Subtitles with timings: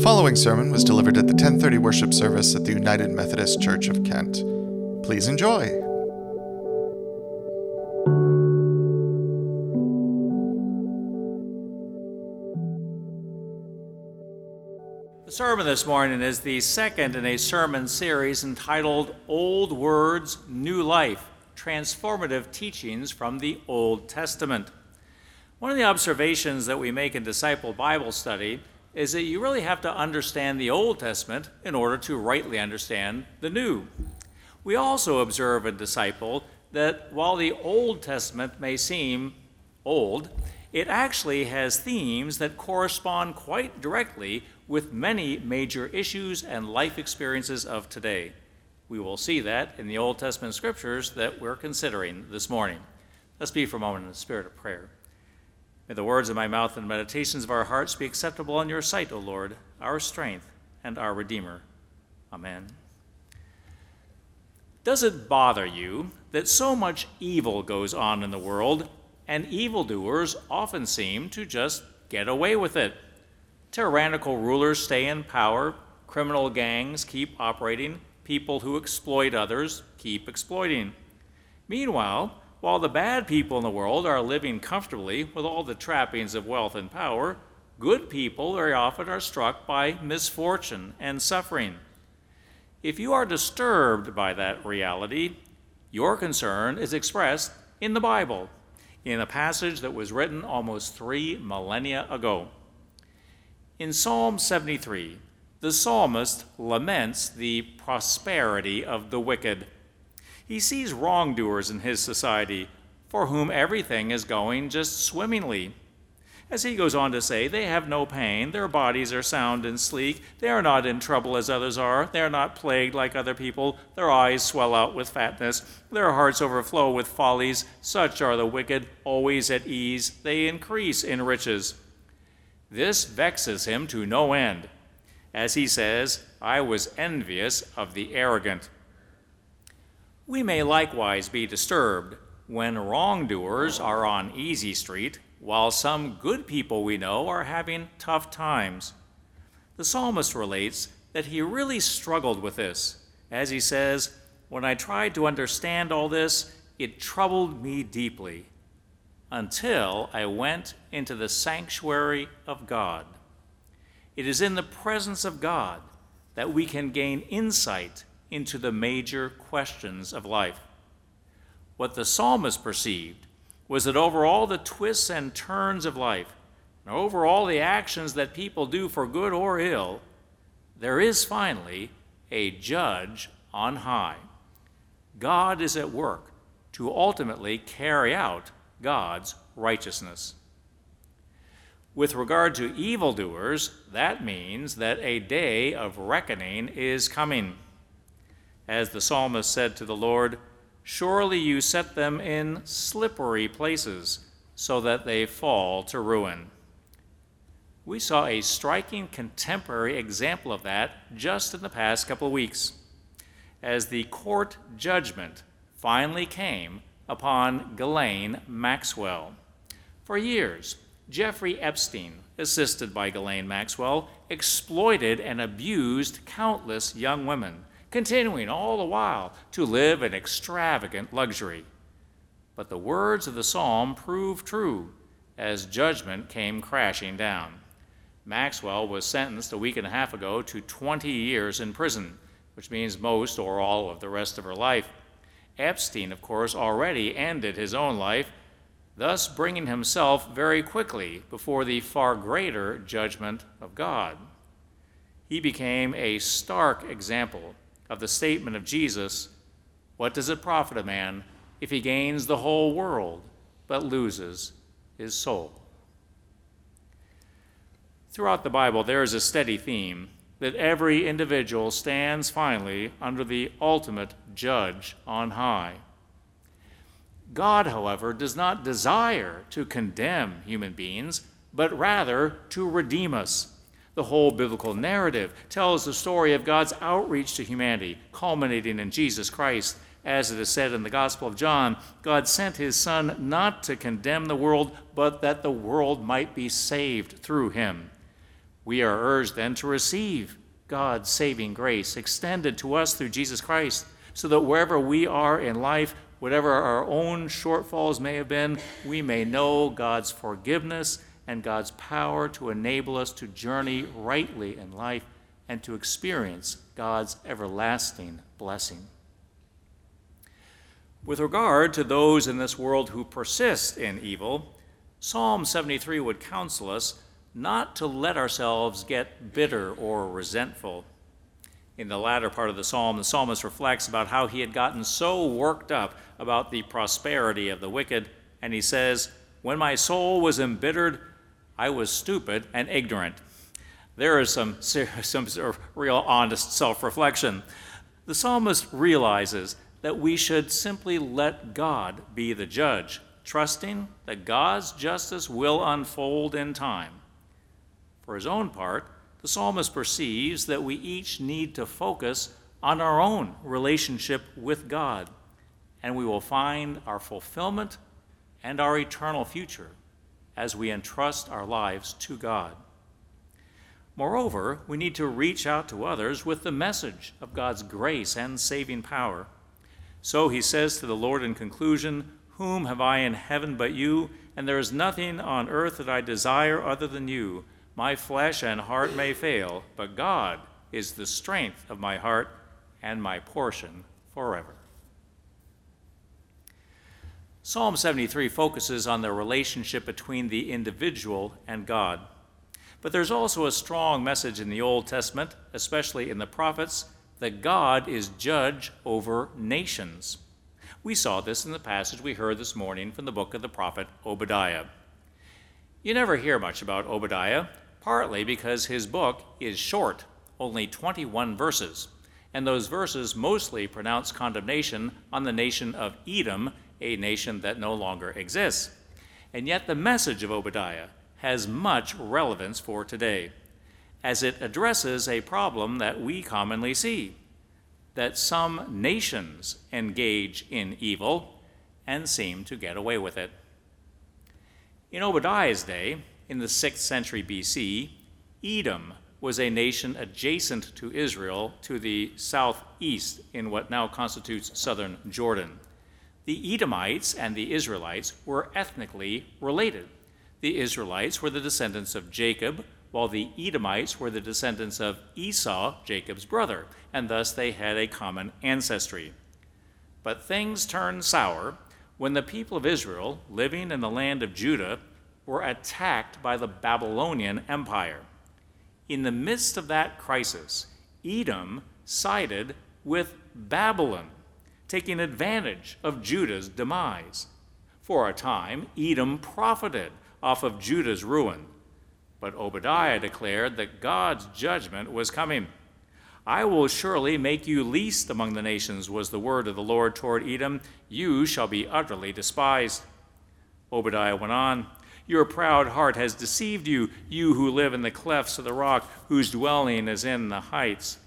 [0.00, 3.86] The following sermon was delivered at the 1030 worship service at the United Methodist Church
[3.86, 4.36] of Kent.
[5.04, 5.66] Please enjoy.
[15.26, 20.82] The sermon this morning is the second in a sermon series entitled Old Words, New
[20.82, 24.70] Life Transformative Teachings from the Old Testament.
[25.58, 28.60] One of the observations that we make in Disciple Bible Study
[28.94, 33.24] is that you really have to understand the Old Testament in order to rightly understand
[33.40, 33.86] the New.
[34.64, 39.34] We also observe in Disciple that while the Old Testament may seem
[39.84, 40.28] old,
[40.72, 47.64] it actually has themes that correspond quite directly with many major issues and life experiences
[47.64, 48.32] of today.
[48.88, 52.78] We will see that in the Old Testament scriptures that we're considering this morning.
[53.38, 54.90] Let's be for a moment in the spirit of prayer.
[55.90, 58.80] May the words of my mouth and meditations of our hearts be acceptable in your
[58.80, 60.46] sight, O Lord, our strength
[60.84, 61.62] and our Redeemer.
[62.32, 62.68] Amen.
[64.84, 68.88] Does it bother you that so much evil goes on in the world
[69.26, 72.94] and evildoers often seem to just get away with it?
[73.72, 75.74] Tyrannical rulers stay in power,
[76.06, 80.92] criminal gangs keep operating, people who exploit others keep exploiting.
[81.66, 86.34] Meanwhile, while the bad people in the world are living comfortably with all the trappings
[86.34, 87.36] of wealth and power,
[87.78, 91.76] good people very often are struck by misfortune and suffering.
[92.82, 95.36] If you are disturbed by that reality,
[95.90, 98.50] your concern is expressed in the Bible,
[99.04, 102.48] in a passage that was written almost three millennia ago.
[103.78, 105.18] In Psalm 73,
[105.60, 109.66] the psalmist laments the prosperity of the wicked.
[110.50, 112.66] He sees wrongdoers in his society
[113.08, 115.74] for whom everything is going just swimmingly.
[116.50, 119.78] As he goes on to say, they have no pain, their bodies are sound and
[119.78, 123.32] sleek, they are not in trouble as others are, they are not plagued like other
[123.32, 125.62] people, their eyes swell out with fatness,
[125.92, 127.64] their hearts overflow with follies.
[127.80, 131.74] Such are the wicked, always at ease, they increase in riches.
[132.72, 134.68] This vexes him to no end.
[135.32, 138.68] As he says, I was envious of the arrogant.
[140.30, 142.14] We may likewise be disturbed
[142.46, 148.30] when wrongdoers are on easy street, while some good people we know are having tough
[148.30, 148.92] times.
[149.76, 152.98] The psalmist relates that he really struggled with this,
[153.32, 154.14] as he says,
[154.48, 158.46] When I tried to understand all this, it troubled me deeply,
[159.32, 163.04] until I went into the sanctuary of God.
[164.16, 165.80] It is in the presence of God
[166.36, 170.60] that we can gain insight into the major questions of life.
[171.76, 173.26] What the psalmist perceived
[173.68, 176.34] was that over all the twists and turns of life,
[176.84, 180.00] and over all the actions that people do for good or ill,
[180.78, 181.90] there is finally
[182.30, 184.16] a judge on high.
[185.18, 186.32] God is at work
[186.72, 188.50] to ultimately carry out
[188.80, 190.34] God's righteousness.
[191.94, 197.54] With regard to evildoers, that means that a day of reckoning is coming
[198.70, 200.38] as the psalmist said to the Lord,
[200.84, 204.20] Surely you set them in slippery places
[204.54, 206.52] so that they fall to ruin.
[207.84, 212.74] We saw a striking contemporary example of that just in the past couple of weeks,
[213.60, 215.42] as the court judgment
[215.74, 219.34] finally came upon Ghislaine Maxwell.
[220.04, 220.76] For years,
[221.08, 228.84] Jeffrey Epstein, assisted by Ghislaine Maxwell, exploited and abused countless young women continuing all the
[228.84, 231.64] while to live in extravagant luxury.
[232.56, 234.92] But the words of the psalm proved true
[235.36, 237.60] as judgment came crashing down.
[238.24, 242.18] Maxwell was sentenced a week and a half ago to 20 years in prison,
[242.54, 244.88] which means most or all of the rest of her life.
[245.58, 248.30] Epstein, of course, already ended his own life,
[248.96, 254.16] thus bringing himself very quickly before the far greater judgment of God.
[255.28, 257.54] He became a stark example
[257.90, 259.28] of the statement of Jesus
[259.98, 261.24] What does it profit a man
[261.60, 263.20] if he gains the whole world
[263.66, 264.52] but loses
[264.96, 265.52] his soul?
[268.10, 270.08] Throughout the Bible, there is a steady theme
[270.38, 275.74] that every individual stands finally under the ultimate judge on high.
[277.32, 281.22] God, however, does not desire to condemn human beings,
[281.52, 283.52] but rather to redeem us.
[284.00, 289.28] The whole biblical narrative tells the story of God's outreach to humanity, culminating in Jesus
[289.28, 289.76] Christ.
[290.06, 293.76] As it is said in the Gospel of John, God sent his Son not to
[293.76, 297.90] condemn the world, but that the world might be saved through him.
[298.64, 303.84] We are urged then to receive God's saving grace extended to us through Jesus Christ,
[304.14, 309.02] so that wherever we are in life, whatever our own shortfalls may have been, we
[309.02, 315.04] may know God's forgiveness and God's power to enable us to journey rightly in life
[315.48, 318.86] and to experience God's everlasting blessing.
[321.04, 324.54] With regard to those in this world who persist in evil,
[325.00, 327.00] Psalm 73 would counsel us
[327.34, 330.84] not to let ourselves get bitter or resentful.
[331.78, 334.84] In the latter part of the psalm, the psalmist reflects about how he had gotten
[334.84, 338.10] so worked up about the prosperity of the wicked,
[338.42, 341.00] and he says, When my soul was embittered,
[341.60, 343.16] I was stupid and ignorant.
[343.96, 345.26] There is some, some
[345.74, 347.42] real honest self reflection.
[348.06, 354.72] The psalmist realizes that we should simply let God be the judge, trusting that God's
[354.72, 356.94] justice will unfold in time.
[358.04, 358.90] For his own part,
[359.20, 365.10] the psalmist perceives that we each need to focus on our own relationship with God,
[365.82, 367.76] and we will find our fulfillment
[368.42, 369.72] and our eternal future
[370.36, 372.54] as we entrust our lives to God.
[373.96, 378.40] Moreover, we need to reach out to others with the message of God's grace and
[378.40, 379.26] saving power.
[380.00, 384.08] So he says to the Lord in conclusion, Whom have I in heaven but you?
[384.36, 387.44] And there is nothing on earth that I desire other than you.
[387.76, 390.40] My flesh and heart may fail, but God
[390.72, 392.28] is the strength of my heart
[392.82, 393.84] and my portion
[394.14, 394.54] forever.
[397.50, 401.98] Psalm 73 focuses on the relationship between the individual and God.
[402.80, 406.84] But there's also a strong message in the Old Testament, especially in the prophets,
[407.18, 410.18] that God is judge over nations.
[410.84, 413.48] We saw this in the passage we heard this morning from the book of the
[413.48, 414.66] prophet Obadiah.
[415.82, 417.46] You never hear much about Obadiah,
[417.80, 420.04] partly because his book is short,
[420.38, 421.88] only 21 verses,
[422.32, 427.74] and those verses mostly pronounce condemnation on the nation of Edom, a nation that no
[427.74, 428.70] longer exists.
[429.32, 430.88] And yet, the message of Obadiah
[431.18, 433.32] has much relevance for today,
[434.02, 437.14] as it addresses a problem that we commonly see
[437.94, 441.40] that some nations engage in evil
[441.86, 443.30] and seem to get away with it.
[444.90, 445.98] In Obadiah's day,
[446.28, 447.90] in the 6th century BC,
[448.42, 454.96] Edom was a nation adjacent to Israel to the southeast in what now constitutes southern
[455.08, 455.58] Jordan.
[456.24, 459.88] The Edomites and the Israelites were ethnically related.
[460.40, 465.76] The Israelites were the descendants of Jacob, while the Edomites were the descendants of Esau,
[465.84, 469.12] Jacob's brother, and thus they had a common ancestry.
[470.02, 471.56] But things turned sour
[471.98, 474.78] when the people of Israel, living in the land of Judah,
[475.26, 478.00] were attacked by the Babylonian Empire.
[478.88, 480.66] In the midst of that crisis,
[481.04, 484.10] Edom sided with Babylon,
[484.70, 487.26] taking advantage of Judah's demise.
[487.82, 489.90] For a time, Edom profited
[490.22, 491.46] off of Judah's ruin.
[492.20, 495.48] But Obadiah declared that God's judgment was coming.
[496.24, 499.96] I will surely make you least among the nations, was the word of the Lord
[499.96, 500.60] toward Edom.
[500.88, 502.82] You shall be utterly despised.
[503.72, 504.68] Obadiah went on,
[505.04, 508.88] Your proud heart has deceived you, you who live in the clefts of the rock,
[509.08, 510.98] whose dwelling is in the heights.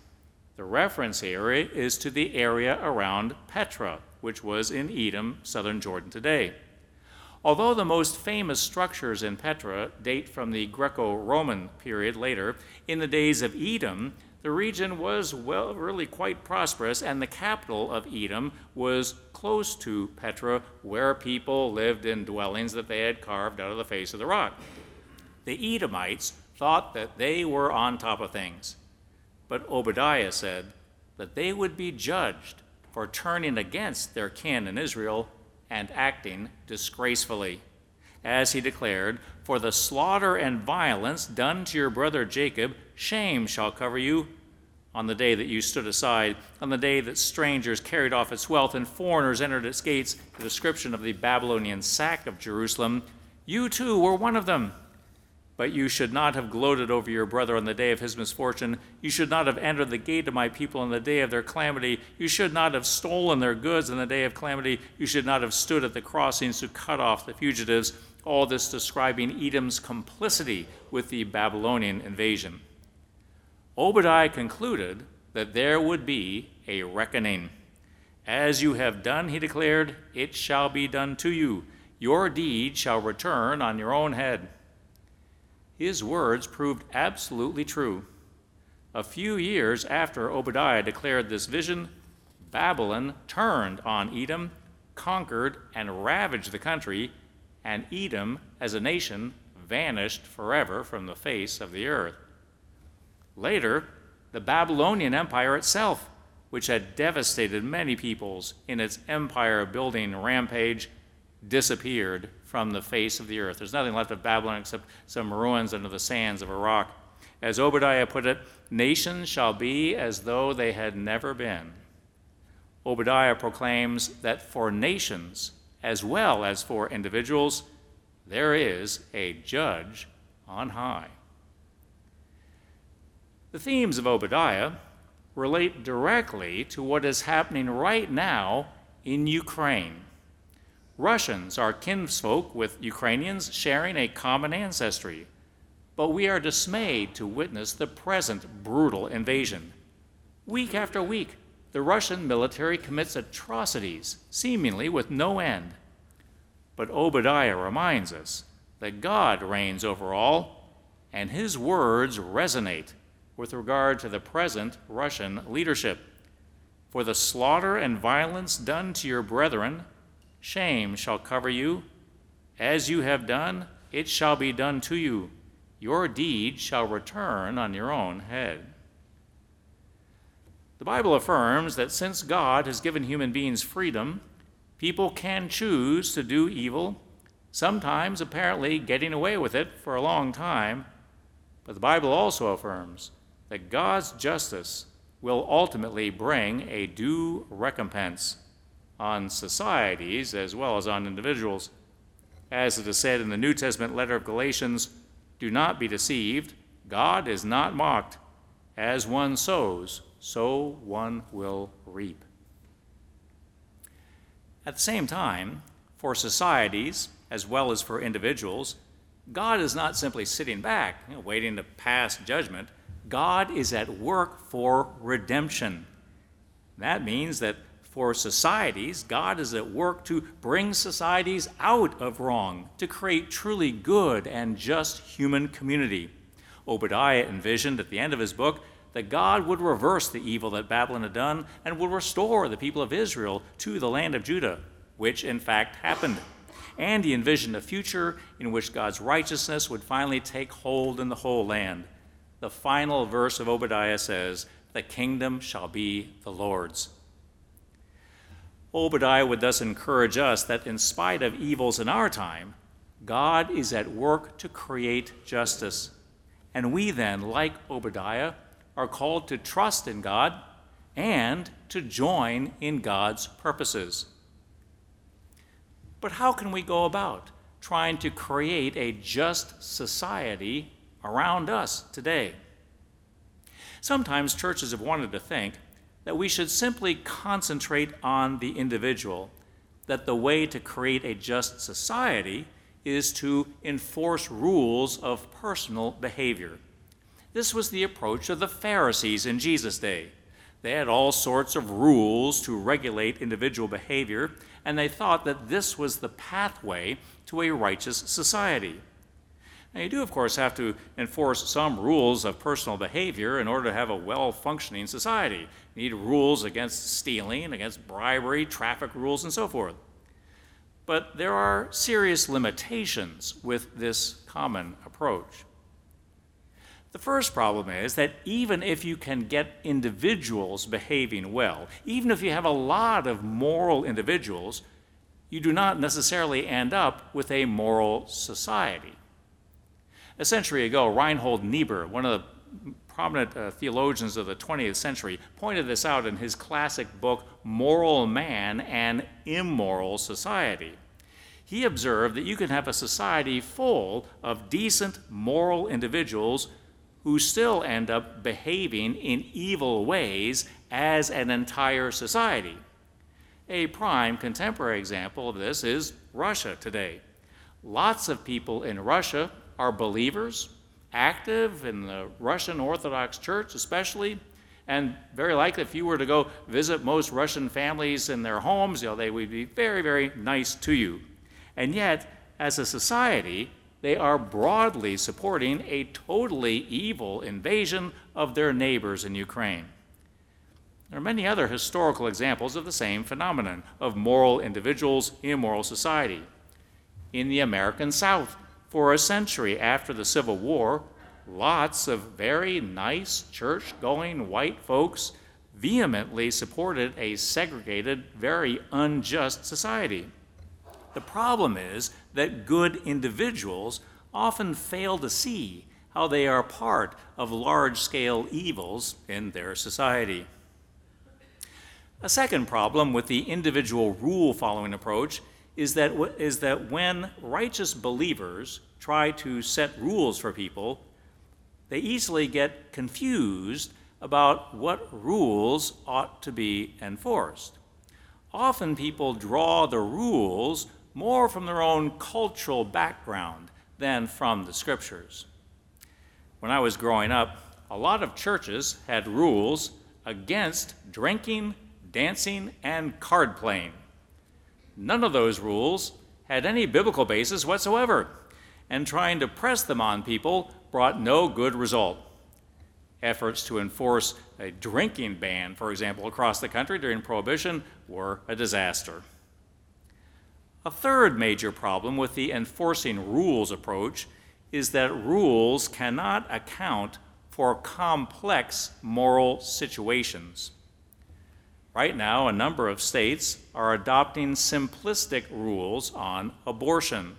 [0.55, 6.11] The reference area is to the area around Petra, which was in Edom, southern Jordan
[6.11, 6.53] today.
[7.43, 12.55] Although the most famous structures in Petra date from the Greco Roman period later,
[12.87, 17.91] in the days of Edom, the region was well, really quite prosperous, and the capital
[17.91, 23.59] of Edom was close to Petra, where people lived in dwellings that they had carved
[23.59, 24.53] out of the face of the rock.
[25.45, 28.75] The Edomites thought that they were on top of things,
[29.53, 30.73] but Obadiah said
[31.17, 32.55] that they would be judged
[32.91, 35.29] for turning against their kin in Israel
[35.69, 37.61] and acting disgracefully.
[38.23, 43.69] As he declared, For the slaughter and violence done to your brother Jacob, shame shall
[43.69, 44.25] cover you.
[44.95, 48.49] On the day that you stood aside, on the day that strangers carried off its
[48.49, 53.03] wealth and foreigners entered its gates, the description of the Babylonian sack of Jerusalem,
[53.45, 54.73] you too were one of them.
[55.55, 58.79] But you should not have gloated over your brother on the day of his misfortune.
[59.01, 61.43] You should not have entered the gate of my people on the day of their
[61.43, 61.99] calamity.
[62.17, 64.79] You should not have stolen their goods on the day of calamity.
[64.97, 67.93] You should not have stood at the crossings to cut off the fugitives.
[68.25, 72.61] All this describing Edom's complicity with the Babylonian invasion.
[73.77, 77.49] Obadiah concluded that there would be a reckoning.
[78.25, 81.65] As you have done, he declared, it shall be done to you.
[81.99, 84.47] Your deed shall return on your own head.
[85.77, 88.05] His words proved absolutely true.
[88.93, 91.89] A few years after Obadiah declared this vision,
[92.51, 94.51] Babylon turned on Edom,
[94.93, 97.11] conquered, and ravaged the country,
[97.63, 102.15] and Edom, as a nation, vanished forever from the face of the earth.
[103.35, 103.85] Later,
[104.31, 106.09] the Babylonian Empire itself,
[106.51, 110.89] which had devastated many peoples in its empire building rampage,
[111.47, 113.57] disappeared from the face of the earth.
[113.57, 116.89] There's nothing left of Babylon except some ruins under the sands of Iraq.
[117.41, 118.37] As Obadiah put it,
[118.69, 121.73] nations shall be as though they had never been.
[122.85, 127.63] Obadiah proclaims that for nations, as well as for individuals,
[128.25, 130.07] there is a judge
[130.47, 131.07] on high.
[133.51, 134.73] The themes of Obadiah
[135.35, 138.67] relate directly to what is happening right now
[139.03, 140.02] in Ukraine.
[140.97, 145.25] Russians are kinsfolk with Ukrainians sharing a common ancestry,
[145.95, 149.73] but we are dismayed to witness the present brutal invasion.
[150.45, 151.35] Week after week,
[151.71, 155.73] the Russian military commits atrocities, seemingly with no end.
[156.75, 158.43] But Obadiah reminds us
[158.79, 160.69] that God reigns over all,
[161.11, 162.93] and his words resonate
[163.35, 165.97] with regard to the present Russian leadership.
[166.91, 169.85] For the slaughter and violence done to your brethren,
[170.43, 171.81] shame shall cover you.
[172.59, 175.31] As you have done, it shall be done to you.
[175.79, 178.73] Your deed shall return on your own head.
[180.79, 184.19] The Bible affirms that since God has given human beings freedom,
[184.77, 187.01] people can choose to do evil,
[187.53, 190.85] sometimes apparently getting away with it for a long time.
[191.63, 193.11] But the Bible also affirms
[193.47, 194.87] that God's justice
[195.21, 198.39] will ultimately bring a due recompense
[199.03, 201.69] on societies as well as on individuals.
[202.49, 204.91] As it is said in the New Testament letter of Galatians,
[205.39, 206.53] do not be deceived.
[206.87, 208.17] God is not mocked.
[208.77, 212.23] As one sows, so one will reap.
[214.65, 215.63] At the same time,
[215.97, 218.77] for societies as well as for individuals,
[219.33, 222.69] God is not simply sitting back, you know, waiting to pass judgment.
[223.09, 225.87] God is at work for redemption.
[226.77, 227.57] That means that
[227.93, 233.71] for societies, God is at work to bring societies out of wrong, to create truly
[233.71, 236.09] good and just human community.
[236.67, 240.67] Obadiah envisioned at the end of his book that God would reverse the evil that
[240.67, 244.61] Babylon had done and would restore the people of Israel to the land of Judah,
[244.97, 246.17] which in fact happened.
[246.79, 251.15] And he envisioned a future in which God's righteousness would finally take hold in the
[251.15, 251.83] whole land.
[252.39, 256.89] The final verse of Obadiah says, The kingdom shall be the Lord's.
[258.73, 262.55] Obadiah would thus encourage us that in spite of evils in our time,
[263.05, 265.91] God is at work to create justice.
[266.53, 268.33] And we then, like Obadiah,
[268.75, 270.33] are called to trust in God
[270.95, 274.07] and to join in God's purposes.
[276.01, 277.29] But how can we go about
[277.61, 280.71] trying to create a just society
[281.03, 282.33] around us today?
[283.81, 285.55] Sometimes churches have wanted to think
[286.05, 289.29] that we should simply concentrate on the individual,
[289.87, 292.45] that the way to create a just society
[292.85, 296.59] is to enforce rules of personal behavior.
[297.33, 300.11] This was the approach of the Pharisees in Jesus' day.
[300.61, 304.31] They had all sorts of rules to regulate individual behavior,
[304.63, 308.79] and they thought that this was the pathway to a righteous society.
[309.73, 313.69] Now, you do, of course, have to enforce some rules of personal behavior in order
[313.69, 315.47] to have a well functioning society.
[315.75, 319.75] You need rules against stealing, against bribery, traffic rules, and so forth.
[320.85, 325.45] But there are serious limitations with this common approach.
[326.91, 332.21] The first problem is that even if you can get individuals behaving well, even if
[332.21, 334.61] you have a lot of moral individuals,
[335.31, 338.93] you do not necessarily end up with a moral society.
[340.19, 345.19] A century ago, Reinhold Niebuhr, one of the prominent uh, theologians of the 20th century,
[345.37, 350.73] pointed this out in his classic book, Moral Man and Immoral Society.
[351.43, 356.47] He observed that you can have a society full of decent, moral individuals
[357.03, 362.57] who still end up behaving in evil ways as an entire society.
[363.49, 367.01] A prime contemporary example of this is Russia today.
[367.61, 369.31] Lots of people in Russia
[369.63, 370.49] are believers,
[370.91, 374.19] active in the Russian Orthodox Church, especially.
[374.67, 378.81] And very likely, if you were to go visit most Russian families in their homes,
[378.81, 380.99] you know, they would be very, very nice to you.
[381.55, 382.05] And yet,
[382.39, 383.51] as a society,
[383.81, 389.67] they are broadly supporting a totally evil invasion of their neighbors in Ukraine.
[390.89, 395.37] There are many other historical examples of the same phenomenon of moral individuals in a
[395.37, 396.23] moral society.
[397.13, 398.35] In the American South,
[398.73, 400.81] for a century after the Civil War,
[401.27, 405.11] lots of very nice church going white folks
[405.53, 410.07] vehemently supported a segregated, very unjust society.
[410.95, 413.79] The problem is that good individuals
[414.11, 420.25] often fail to see how they are part of large scale evils in their society.
[422.01, 425.21] A second problem with the individual rule following approach
[425.55, 430.81] is that, is that when righteous believers try to set rules for people,
[431.69, 437.57] they easily get confused about what rules ought to be enforced.
[438.33, 445.25] Often people draw the rules more from their own cultural background than from the scriptures.
[446.39, 447.37] When I was growing up,
[447.71, 449.71] a lot of churches had rules
[450.05, 451.55] against drinking,
[451.91, 453.71] dancing, and card playing.
[454.75, 455.93] None of those rules
[456.29, 458.09] had any biblical basis whatsoever,
[458.69, 461.97] and trying to press them on people brought no good result.
[463.01, 468.35] Efforts to enforce a drinking ban, for example, across the country during Prohibition were a
[468.35, 469.03] disaster.
[470.65, 474.07] A third major problem with the enforcing rules approach
[474.53, 476.97] is that rules cannot account
[477.29, 480.51] for complex moral situations.
[481.75, 487.15] Right now, a number of states are adopting simplistic rules on abortion.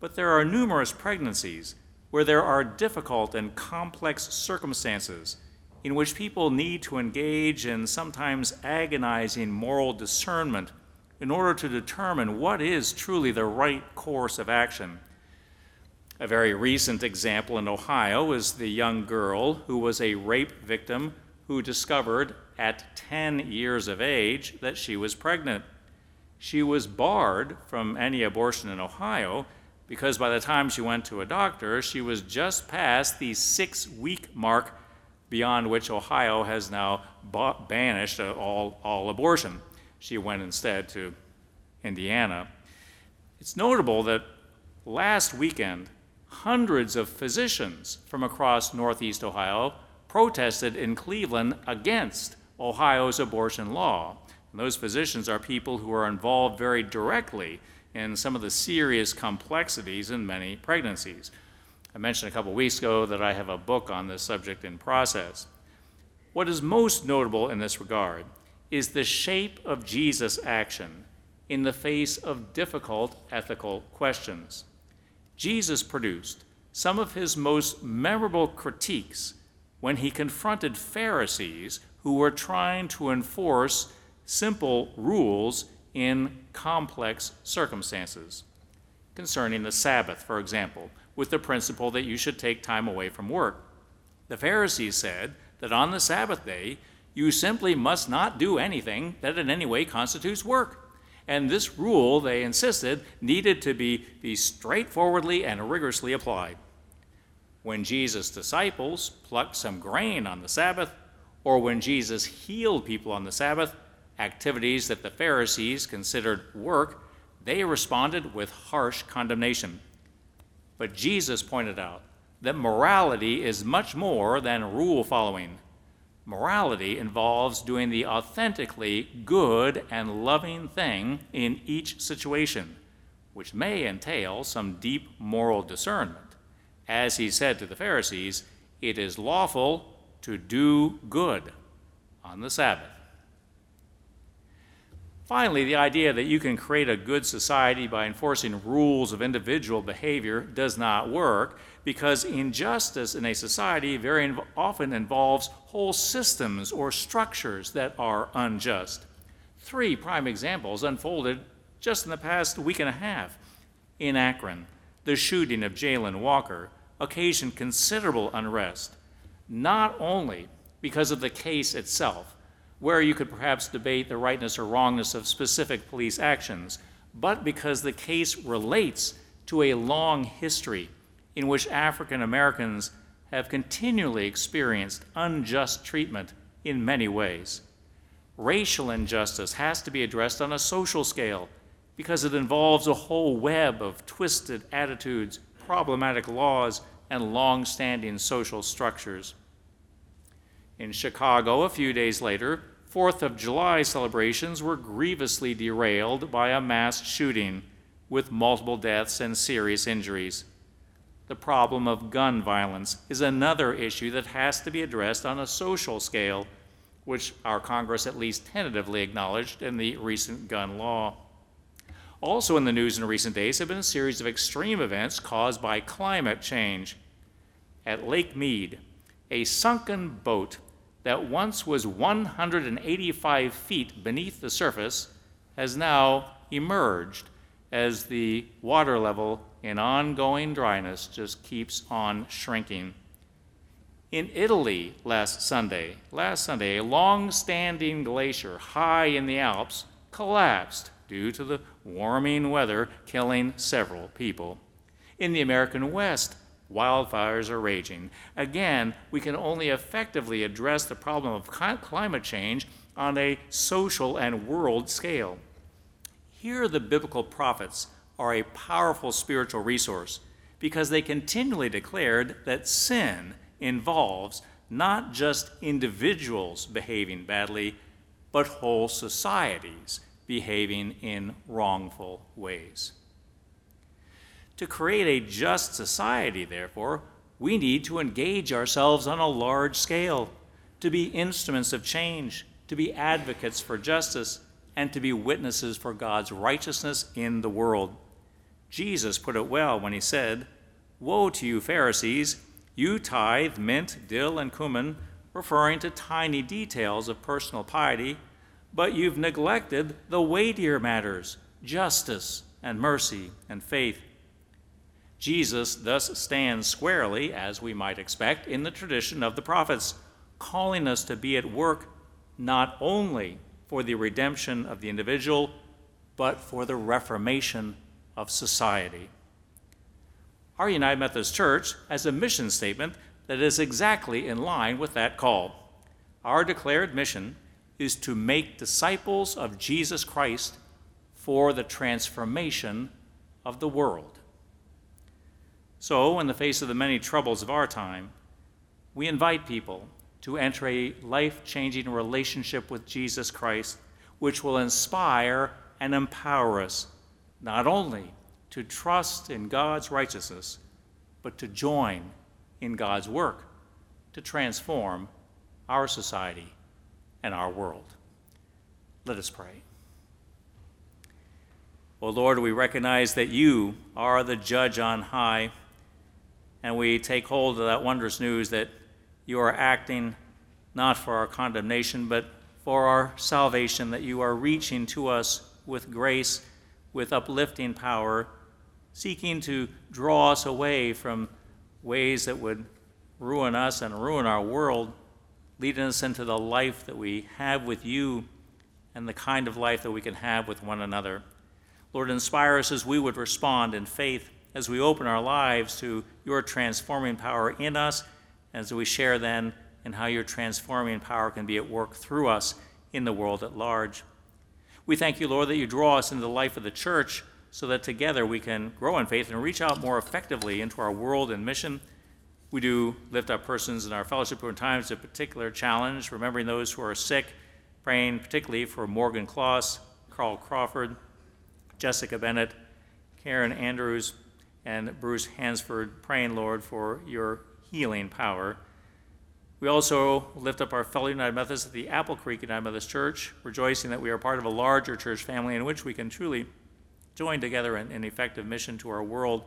[0.00, 1.76] But there are numerous pregnancies
[2.10, 5.36] where there are difficult and complex circumstances
[5.84, 10.72] in which people need to engage in sometimes agonizing moral discernment
[11.20, 14.98] in order to determine what is truly the right course of action.
[16.18, 21.14] A very recent example in Ohio is the young girl who was a rape victim
[21.46, 25.64] who discovered at 10 years of age that she was pregnant.
[26.38, 29.46] She was barred from any abortion in Ohio
[29.86, 33.88] because by the time she went to a doctor, she was just past the six
[33.88, 34.78] week mark
[35.28, 37.02] beyond which Ohio has now
[37.68, 39.60] banished all, all abortion
[39.98, 41.14] she went instead to
[41.84, 42.48] Indiana.
[43.40, 44.24] It's notable that
[44.84, 45.88] last weekend,
[46.26, 49.74] hundreds of physicians from across Northeast Ohio
[50.08, 54.16] protested in Cleveland against Ohio's abortion law.
[54.52, 57.60] And those physicians are people who are involved very directly
[57.94, 61.30] in some of the serious complexities in many pregnancies.
[61.94, 64.78] I mentioned a couple weeks ago that I have a book on this subject in
[64.78, 65.46] process.
[66.32, 68.24] What is most notable in this regard
[68.70, 71.04] is the shape of Jesus' action
[71.48, 74.64] in the face of difficult ethical questions.
[75.36, 79.34] Jesus produced some of his most memorable critiques
[79.82, 83.92] when he confronted Pharisees who were trying to enforce
[84.24, 88.44] simple rules in complex circumstances.
[89.16, 93.28] Concerning the Sabbath, for example, with the principle that you should take time away from
[93.28, 93.66] work.
[94.28, 96.78] The Pharisees said that on the Sabbath day,
[97.12, 100.92] you simply must not do anything that in any way constitutes work.
[101.26, 106.56] And this rule, they insisted, needed to be, be straightforwardly and rigorously applied.
[107.62, 110.92] When Jesus' disciples plucked some grain on the Sabbath,
[111.44, 113.74] or when Jesus healed people on the Sabbath,
[114.18, 117.02] activities that the Pharisees considered work,
[117.44, 119.80] they responded with harsh condemnation.
[120.78, 122.02] But Jesus pointed out
[122.40, 125.58] that morality is much more than rule following.
[126.24, 132.76] Morality involves doing the authentically good and loving thing in each situation,
[133.34, 136.31] which may entail some deep moral discernment.
[136.88, 138.44] As he said to the Pharisees,
[138.80, 141.52] it is lawful to do good
[142.24, 142.88] on the Sabbath.
[145.24, 149.80] Finally, the idea that you can create a good society by enforcing rules of individual
[149.80, 156.92] behavior does not work because injustice in a society very often involves whole systems or
[156.92, 159.06] structures that are unjust.
[159.58, 161.40] Three prime examples unfolded
[161.80, 163.38] just in the past week and a half.
[163.98, 164.66] In Akron,
[165.04, 168.94] the shooting of Jayland Walker occasioned considerable unrest,
[169.48, 170.48] not only
[170.80, 172.36] because of the case itself,
[172.78, 176.78] where you could perhaps debate the rightness or wrongness of specific police actions,
[177.14, 179.14] but because the case relates
[179.46, 180.88] to a long history
[181.36, 182.90] in which African Americans
[183.30, 186.32] have continually experienced unjust treatment
[186.64, 187.62] in many ways.
[188.36, 191.48] Racial injustice has to be addressed on a social scale
[191.96, 198.62] because it involves a whole web of twisted attitudes, problematic laws and long standing social
[198.62, 199.34] structures.
[200.78, 206.60] In Chicago, a few days later, Fourth of July celebrations were grievously derailed by a
[206.60, 207.62] mass shooting
[208.10, 210.44] with multiple deaths and serious injuries.
[211.26, 215.46] The problem of gun violence is another issue that has to be addressed on a
[215.46, 216.46] social scale,
[217.06, 221.16] which our Congress at least tentatively acknowledged in the recent gun law.
[222.22, 225.60] Also, in the news in recent days have been a series of extreme events caused
[225.60, 226.96] by climate change.
[227.84, 228.78] At Lake Mead,
[229.28, 230.58] a sunken boat
[231.02, 235.08] that once was 185 feet beneath the surface
[235.56, 237.28] has now emerged
[237.72, 242.94] as the water level in ongoing dryness just keeps on shrinking.
[244.12, 251.32] In Italy last Sunday, last Sunday, a long-standing glacier high in the Alps collapsed due
[251.32, 254.58] to the warming weather, killing several people.
[255.18, 256.36] In the American West,
[256.72, 258.10] wildfires are raging.
[258.36, 262.66] Again, we can only effectively address the problem of climate change
[262.96, 265.38] on a social and world scale.
[266.30, 270.20] Here, the biblical prophets are a powerful spiritual resource
[270.58, 277.76] because they continually declared that sin involves not just individuals behaving badly,
[278.30, 282.92] but whole societies behaving in wrongful ways.
[284.56, 287.02] To create a just society, therefore,
[287.38, 290.30] we need to engage ourselves on a large scale,
[290.80, 294.40] to be instruments of change, to be advocates for justice,
[294.76, 297.96] and to be witnesses for God's righteousness in the world.
[298.70, 300.46] Jesus put it well when he said,
[301.00, 302.36] Woe to you, Pharisees!
[302.74, 304.96] You tithe mint, dill, and cumin,
[305.34, 308.16] referring to tiny details of personal piety,
[308.74, 313.98] but you've neglected the weightier matters justice and mercy and faith.
[315.18, 319.94] Jesus thus stands squarely, as we might expect, in the tradition of the prophets,
[320.38, 321.88] calling us to be at work
[322.36, 325.50] not only for the redemption of the individual,
[326.16, 327.76] but for the reformation
[328.16, 329.08] of society.
[330.58, 332.94] Our United Methodist Church has a mission statement
[333.26, 335.72] that is exactly in line with that call.
[336.24, 337.36] Our declared mission
[337.78, 340.56] is to make disciples of Jesus Christ
[341.14, 342.90] for the transformation
[343.44, 344.18] of the world.
[345.78, 348.10] So, in the face of the many troubles of our time,
[348.94, 349.88] we invite people
[350.20, 353.78] to enter a life changing relationship with Jesus Christ,
[354.18, 356.86] which will inspire and empower us
[357.40, 358.12] not only
[358.50, 360.58] to trust in God's righteousness,
[361.22, 362.02] but to join
[362.60, 363.48] in God's work
[364.12, 365.08] to transform
[365.68, 366.52] our society
[367.22, 367.84] and our world.
[369.04, 369.62] Let us pray.
[372.00, 375.52] O oh Lord, we recognize that you are the judge on high
[376.62, 378.68] and we take hold of that wondrous news that
[379.26, 380.14] you are acting
[380.74, 382.26] not for our condemnation, but
[382.64, 386.44] for our salvation, that you are reaching to us with grace,
[386.92, 388.28] with uplifting power,
[388.92, 391.28] seeking to draw us away from
[391.82, 392.64] ways that would
[393.18, 394.92] ruin us and ruin our world,
[395.62, 398.24] leading us into the life that we have with you
[398.96, 401.22] and the kind of life that we can have with one another.
[401.92, 406.02] Lord, inspire us as we would respond in faith as we open our lives to
[406.24, 408.02] your transforming power in us,
[408.52, 409.52] as we share then
[409.84, 412.56] in how your transforming power can be at work through us
[412.92, 414.02] in the world at large.
[414.84, 417.22] We thank you, Lord, that you draw us into the life of the church
[417.52, 420.90] so that together we can grow in faith and reach out more effectively into our
[420.90, 421.80] world and mission.
[422.52, 426.46] We do lift up persons in our fellowship who in times of particular challenge, remembering
[426.46, 427.26] those who are sick,
[427.82, 429.78] praying particularly for Morgan Kloss,
[430.10, 430.96] Carl Crawford,
[431.78, 432.54] Jessica Bennett,
[433.24, 434.12] Karen Andrews,
[434.66, 438.58] and Bruce Hansford, praying, Lord, for your healing power.
[439.58, 443.32] We also lift up our fellow United Methodists at the Apple Creek United Methodist Church,
[443.44, 446.44] rejoicing that we are part of a larger church family in which we can truly
[447.14, 449.44] join together in an effective mission to our world.